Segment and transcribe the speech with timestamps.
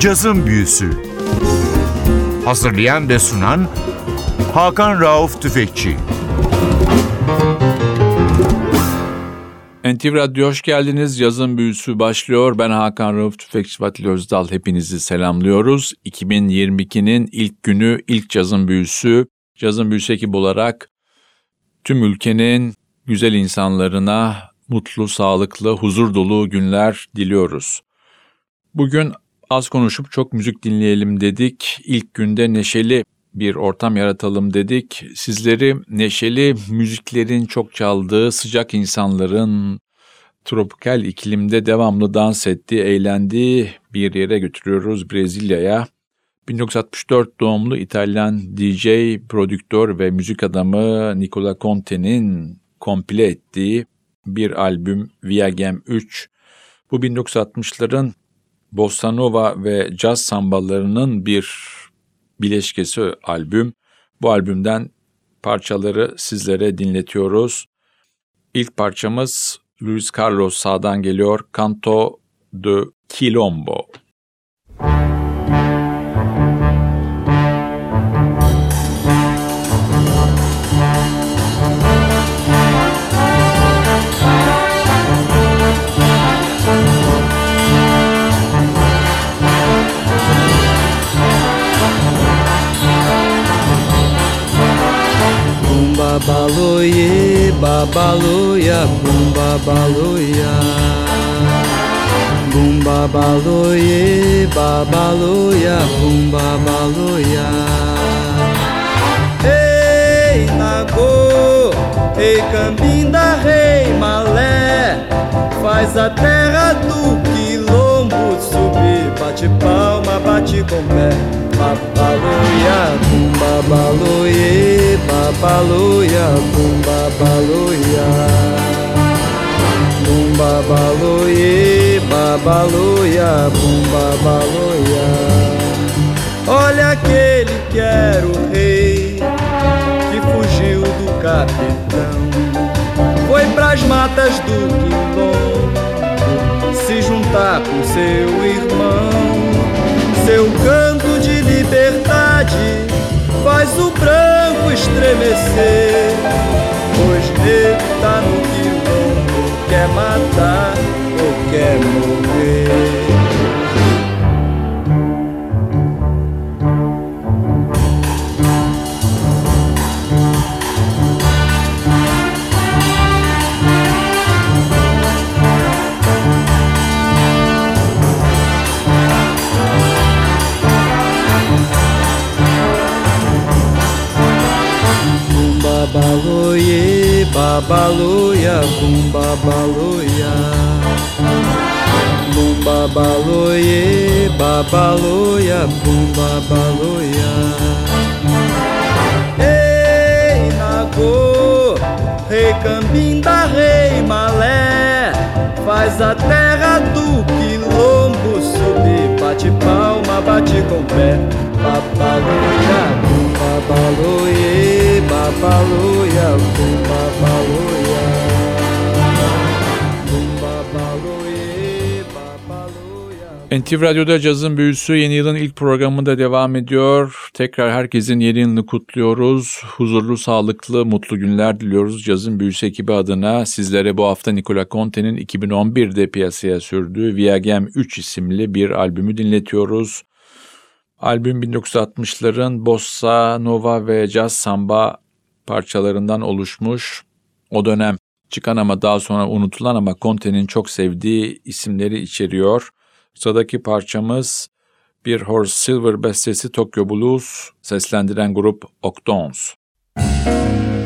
[0.00, 0.90] Cazın Büyüsü
[2.44, 3.68] Hazırlayan ve sunan
[4.54, 5.96] Hakan Rauf Tüfekçi
[9.84, 11.20] NTV Radyo hoş geldiniz.
[11.20, 12.58] Yazın büyüsü başlıyor.
[12.58, 14.50] Ben Hakan Rauf Tüfekçi Vatili Özdal.
[14.50, 15.92] Hepinizi selamlıyoruz.
[16.04, 19.26] 2022'nin ilk günü, ilk cazın büyüsü.
[19.54, 20.90] Cazın büyüsü ekibi olarak
[21.84, 22.74] tüm ülkenin
[23.06, 24.36] güzel insanlarına
[24.68, 27.80] mutlu, sağlıklı, huzur dolu günler diliyoruz.
[28.74, 29.12] Bugün
[29.50, 31.80] az konuşup çok müzik dinleyelim dedik.
[31.84, 33.04] İlk günde neşeli
[33.34, 35.04] bir ortam yaratalım dedik.
[35.14, 39.80] Sizleri neşeli müziklerin çok çaldığı, sıcak insanların
[40.44, 45.86] tropikal iklimde devamlı dans ettiği, eğlendiği bir yere götürüyoruz Brezilya'ya.
[46.48, 48.86] 1964 doğumlu İtalyan DJ,
[49.28, 53.86] prodüktör ve müzik adamı Nicola Conte'nin komple ettiği
[54.26, 56.30] bir albüm Viagem 3.
[56.90, 58.12] Bu 1960'ların
[58.72, 61.54] bossa nova ve caz sambalarının bir
[62.40, 63.72] bileşkesi albüm.
[64.22, 64.90] Bu albümden
[65.42, 67.66] parçaları sizlere dinletiyoruz.
[68.54, 71.40] İlk parçamız Luis Carlos Sağ'dan geliyor.
[71.56, 72.20] Canto
[72.52, 72.80] de
[73.18, 73.86] Quilombo.
[96.30, 100.52] Babaloye, babaloya, bum babaloya.
[102.52, 107.48] Bum babaloye, babaloya, bum babaloya.
[109.42, 111.72] Ei, Nagô,
[112.16, 115.08] ei, Cambinda, rei, malé.
[115.60, 117.19] Faz a terra do
[119.30, 121.10] Bate palma, bate com pé.
[121.56, 128.08] Babaloia, bum babaloie Babaloia, bum babaloia
[130.04, 135.06] Bum babaloie, babaloia, bum babaloia
[136.48, 139.20] Olha aquele que era o rei
[140.10, 142.18] Que fugiu do capitão.
[143.28, 144.58] Foi pras matas do
[144.88, 145.59] quilombo
[147.30, 149.08] Juntar com seu irmão
[150.26, 152.56] seu canto de liberdade
[153.44, 156.16] faz o branco estremecer.
[156.96, 160.74] Pois negro tá no quilombo, quer matar
[161.20, 163.09] ou quer morrer.
[187.62, 190.32] baloia, bumba baloia.
[192.34, 197.32] Bumba baloie, babaloia, bumba baloia.
[199.38, 201.74] Ei, Nagô,
[202.28, 205.12] rei cambinda, rei malé,
[205.66, 211.18] faz a terra do quilombo subir, bate palma, bate com pé.
[211.62, 214.59] Babaloia, bumba baloie.
[215.10, 216.30] Babaluya,
[216.90, 218.30] Babaluya,
[223.52, 227.28] NTV Radyo'da cazın büyüsü yeni yılın ilk programında devam ediyor.
[227.34, 229.62] Tekrar herkesin yeni yılını kutluyoruz.
[229.76, 232.04] Huzurlu, sağlıklı, mutlu günler diliyoruz.
[232.04, 238.54] Cazın büyüsü ekibi adına sizlere bu hafta Nicola Conte'nin 2011'de piyasaya sürdüğü Viagem 3 isimli
[238.54, 240.02] bir albümü dinletiyoruz.
[241.00, 244.98] Albüm 1960'ların bossa, nova ve jazz samba
[245.46, 247.04] parçalarından oluşmuş.
[247.50, 247.96] O dönem
[248.30, 252.68] çıkan ama daha sonra unutulan ama Conte'nin çok sevdiği isimleri içeriyor.
[253.14, 254.48] Sıradaki parçamız
[255.06, 259.54] bir Horace Silver bestesi Tokyo Blues seslendiren grup Octones.
[259.96, 260.79] Müzik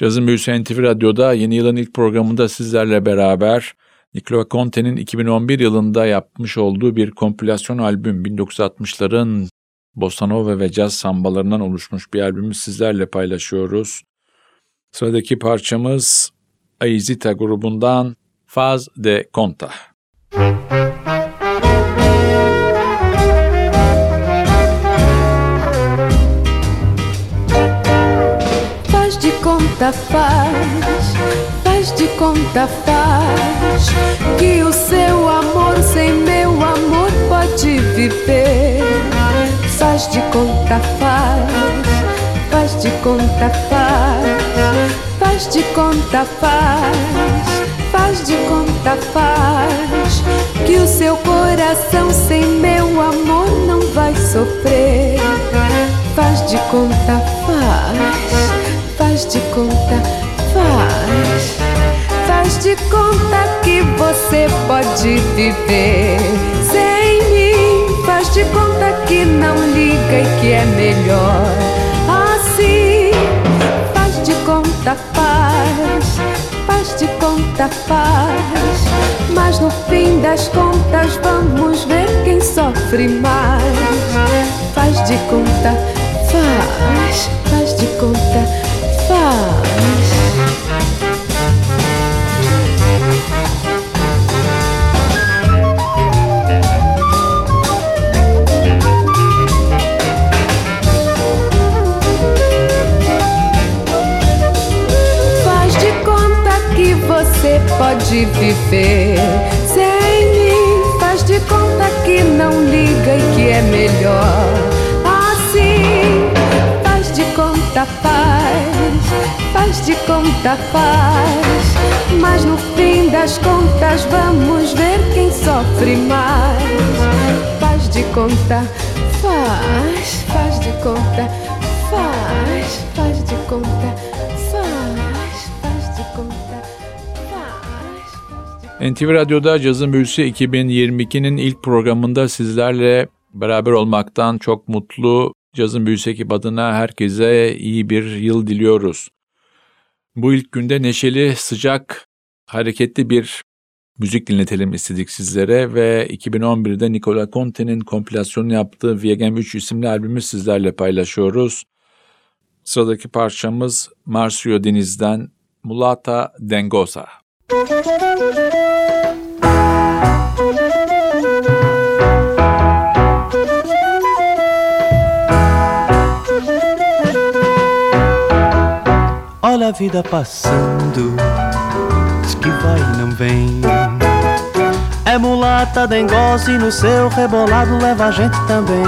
[0.00, 3.74] Cazın Büyüsü NTV Radyo'da yeni yılın ilk programında sizlerle beraber
[4.14, 9.48] Nicola Conte'nin 2011 yılında yapmış olduğu bir kompilasyon albüm 1960'ların
[9.94, 14.02] bossa nova ve caz sambalarından oluşmuş bir albümü sizlerle paylaşıyoruz.
[14.92, 16.30] Sıradaki parçamız
[16.80, 19.70] Aizita grubundan Faz de Conta.
[20.30, 20.79] Faz
[29.80, 31.14] conta, faz,
[31.64, 33.88] faz de conta, faz
[34.38, 38.82] que o seu amor sem meu amor pode viver.
[39.78, 41.88] Faz de conta, faz,
[42.50, 50.22] faz de conta, faz, faz de conta, faz, faz de conta, faz
[50.66, 54.99] que o seu coração sem meu amor não vai sofrer.
[62.70, 66.18] De conta que você pode viver
[66.70, 68.04] sem mim.
[68.06, 71.46] Faz de conta que não liga e que é melhor
[72.28, 73.10] assim.
[73.92, 76.20] Faz de conta, faz.
[76.64, 79.34] Faz de conta, faz.
[79.34, 84.69] Mas no fim das contas vamos ver quem sofre mais.
[123.90, 127.60] Contas vamos ver quem sofre mais.
[127.60, 128.62] Faz de conta,
[129.22, 130.24] faz.
[130.28, 131.28] Faz de conta,
[131.90, 132.80] faz.
[132.94, 133.90] Faz de conta.
[138.80, 145.34] NTV Radyo'da Cazın Büyüsü 2022'nin ilk programında sizlerle beraber olmaktan çok mutlu.
[145.54, 149.08] Cazın Büyüsü ekip adına herkese iyi bir yıl diliyoruz.
[150.16, 152.08] Bu ilk günde neşeli, sıcak,
[152.46, 153.42] hareketli bir
[154.00, 160.72] müzik dinletelim istedik sizlere ve 2011'de Nicola Conte'nin kompilasyonu yaptığı Viagem 3 isimli albümü sizlerle
[160.72, 161.64] paylaşıyoruz.
[162.64, 165.28] Sıradaki parçamız Marcio Deniz'den
[165.62, 167.06] Mulata Dengosa.
[179.42, 181.16] Olha a vida passando,
[182.40, 183.89] que vai e não vem.
[185.10, 188.84] É mulata, dengosa e no seu rebolado leva a gente também.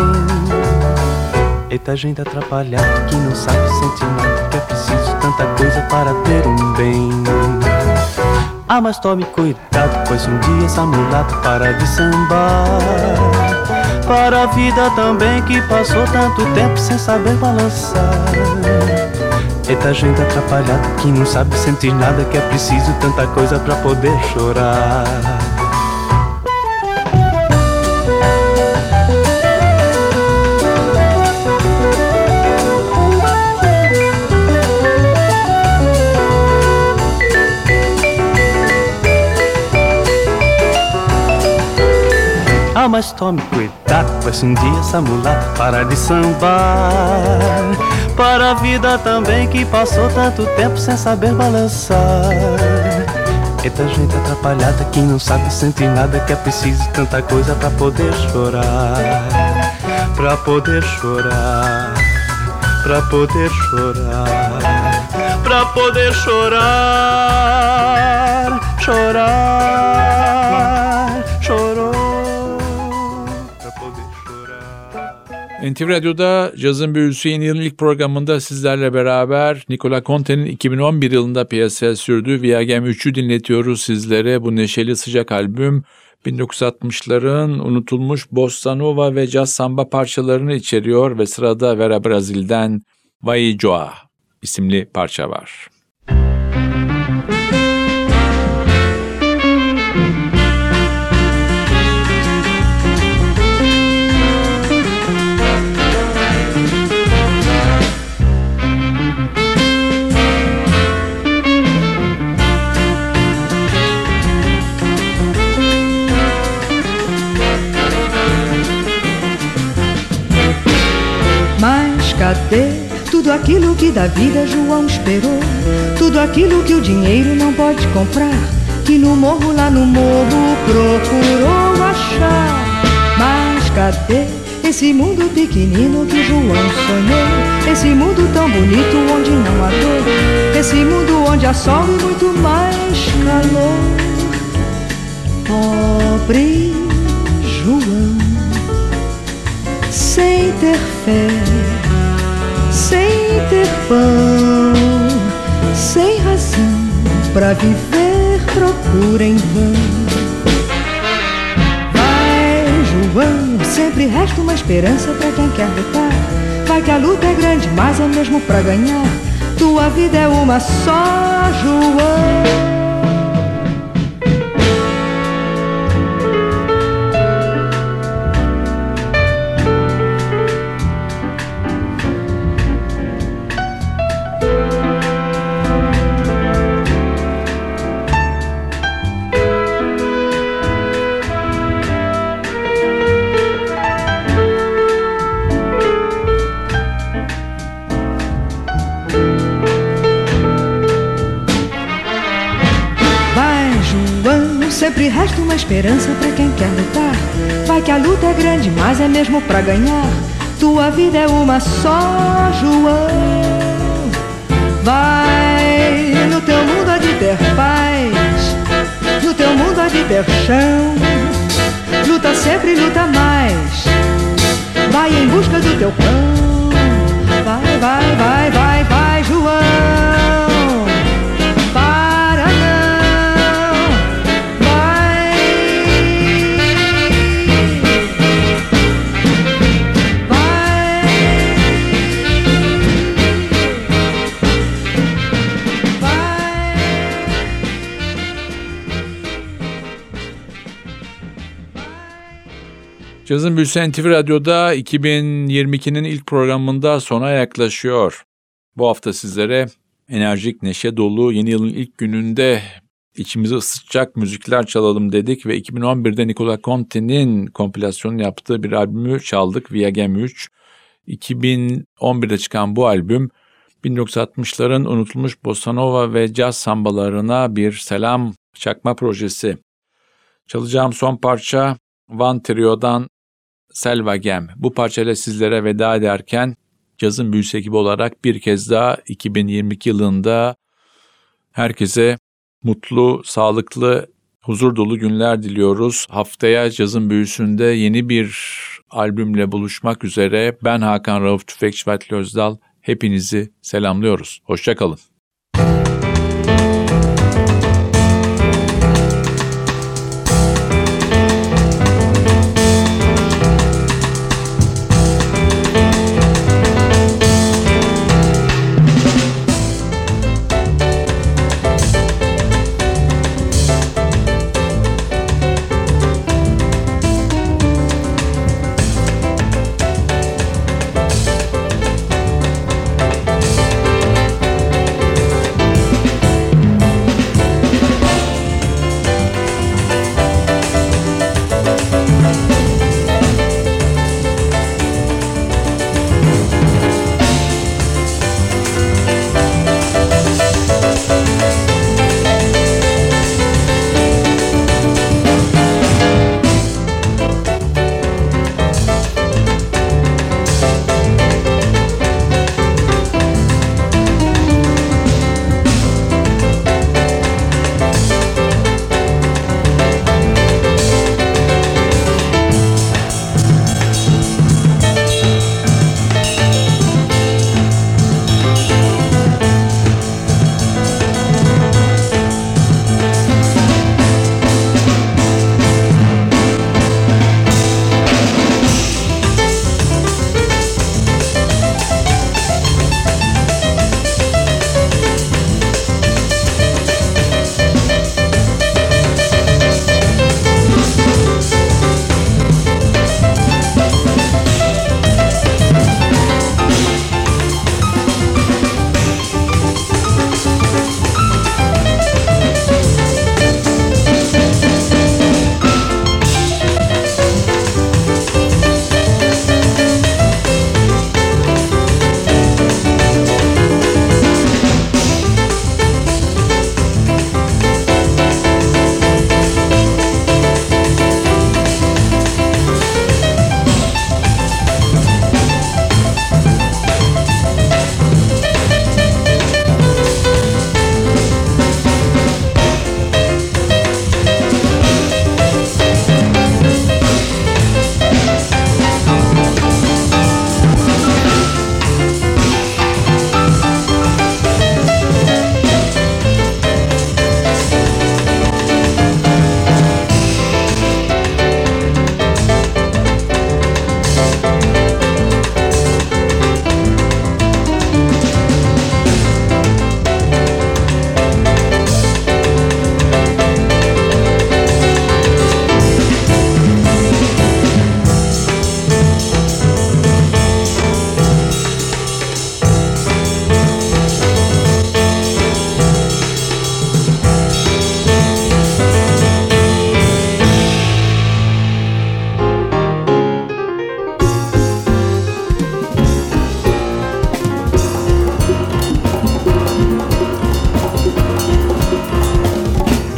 [1.68, 6.46] Eita, gente atrapalhada que não sabe sentir nada, que é preciso tanta coisa para ter
[6.46, 7.10] um bem.
[8.68, 12.78] Ah, mas tome cuidado, pois um dia essa mulata para de sambar.
[14.06, 18.00] Para a vida também que passou tanto tempo sem saber balançar.
[19.68, 24.16] Eita gente atrapalhada que não sabe sentir nada Que é preciso tanta coisa pra poder
[24.32, 25.04] chorar
[42.92, 46.50] mas tome cuidado, pois um dia essa mulata parar de sambar
[48.14, 52.28] Para a vida também que passou tanto tempo sem saber balançar.
[53.64, 58.12] Eita gente atrapalhada que não sabe sentir nada Que é preciso tanta coisa pra poder
[58.12, 59.24] chorar
[60.14, 61.94] Pra poder chorar
[62.82, 64.58] Pra poder chorar
[65.42, 66.50] Pra poder chorar
[68.80, 70.91] Chorar
[75.62, 81.96] NTV Radyo'da Cazın Büyüsü yeni yılın ilk programında sizlerle beraber Nicola Conte'nin 2011 yılında piyasaya
[81.96, 84.42] sürdüğü Viagem 3'ü dinletiyoruz sizlere.
[84.42, 85.84] Bu neşeli sıcak albüm
[86.26, 92.80] 1960'ların unutulmuş bossa nova ve caz samba parçalarını içeriyor ve sırada Vera Brazil'den
[93.22, 93.92] Vai Joa
[94.42, 95.68] isimli parça var.
[122.22, 122.70] Cadê
[123.10, 125.40] tudo aquilo que da vida João esperou?
[125.98, 128.38] Tudo aquilo que o dinheiro não pode comprar.
[128.84, 132.64] Que no morro, lá no morro, procurou achar.
[133.18, 134.26] Mas cadê
[134.62, 136.42] esse mundo pequenino que João
[136.86, 137.72] sonhou?
[137.72, 140.56] Esse mundo tão bonito onde não há dor.
[140.56, 143.78] Esse mundo onde há sol e muito mais calor.
[145.44, 146.72] Pobre
[147.42, 148.16] João,
[149.90, 151.61] sem ter fé,
[155.74, 156.82] sem razão
[157.32, 159.72] para viver, procura em vão.
[161.92, 166.12] Vai, João, sempre resta uma esperança para quem quer lutar.
[166.66, 169.06] Vai que a luta é grande, mas é mesmo pra ganhar.
[169.58, 172.81] Tua vida é uma só, João.
[205.22, 207.14] Resta uma esperança para quem quer lutar.
[207.66, 210.06] Vai que a luta é grande, mas é mesmo pra ganhar.
[210.58, 214.10] Tua vida é uma só, João.
[214.82, 219.22] Vai, no teu mundo há de ter paz.
[219.22, 220.94] No teu mundo há de ter chão.
[222.08, 223.84] Luta sempre, luta mais.
[224.90, 226.70] Vai em busca do teu pão.
[227.44, 229.01] Vai, vai, vai, vai, vai,
[253.32, 258.24] Cazın Büyüsü NTV Radyo'da 2022'nin ilk programında sona yaklaşıyor.
[258.76, 259.66] Bu hafta sizlere
[260.08, 262.62] enerjik, neşe dolu yeni yılın ilk gününde
[263.16, 269.88] içimizi ısıtacak müzikler çalalım dedik ve 2011'de Nicola Conti'nin kompilasyonu yaptığı bir albümü çaldık Via
[269.88, 270.48] Gem 3.
[271.08, 273.30] 2011'de çıkan bu albüm
[273.84, 279.58] 1960'ların unutulmuş bossa nova ve caz sambalarına bir selam çakma projesi.
[280.46, 281.76] Çalacağım son parça
[282.08, 283.08] Van Trio'dan
[283.72, 284.48] Selva Gem.
[284.56, 286.56] Bu parçayla sizlere veda ederken
[286.98, 290.56] cazın büyüsü ekibi olarak bir kez daha 2022 yılında
[291.52, 292.18] herkese
[292.62, 294.06] mutlu, sağlıklı,
[294.40, 296.06] huzur dolu günler diliyoruz.
[296.10, 298.36] Haftaya cazın büyüsünde yeni bir
[298.90, 300.56] albümle buluşmak üzere.
[300.64, 302.56] Ben Hakan Rauf Tüfekçi Vatli Özdal.
[302.80, 304.40] Hepinizi selamlıyoruz.
[304.44, 304.98] Hoşçakalın.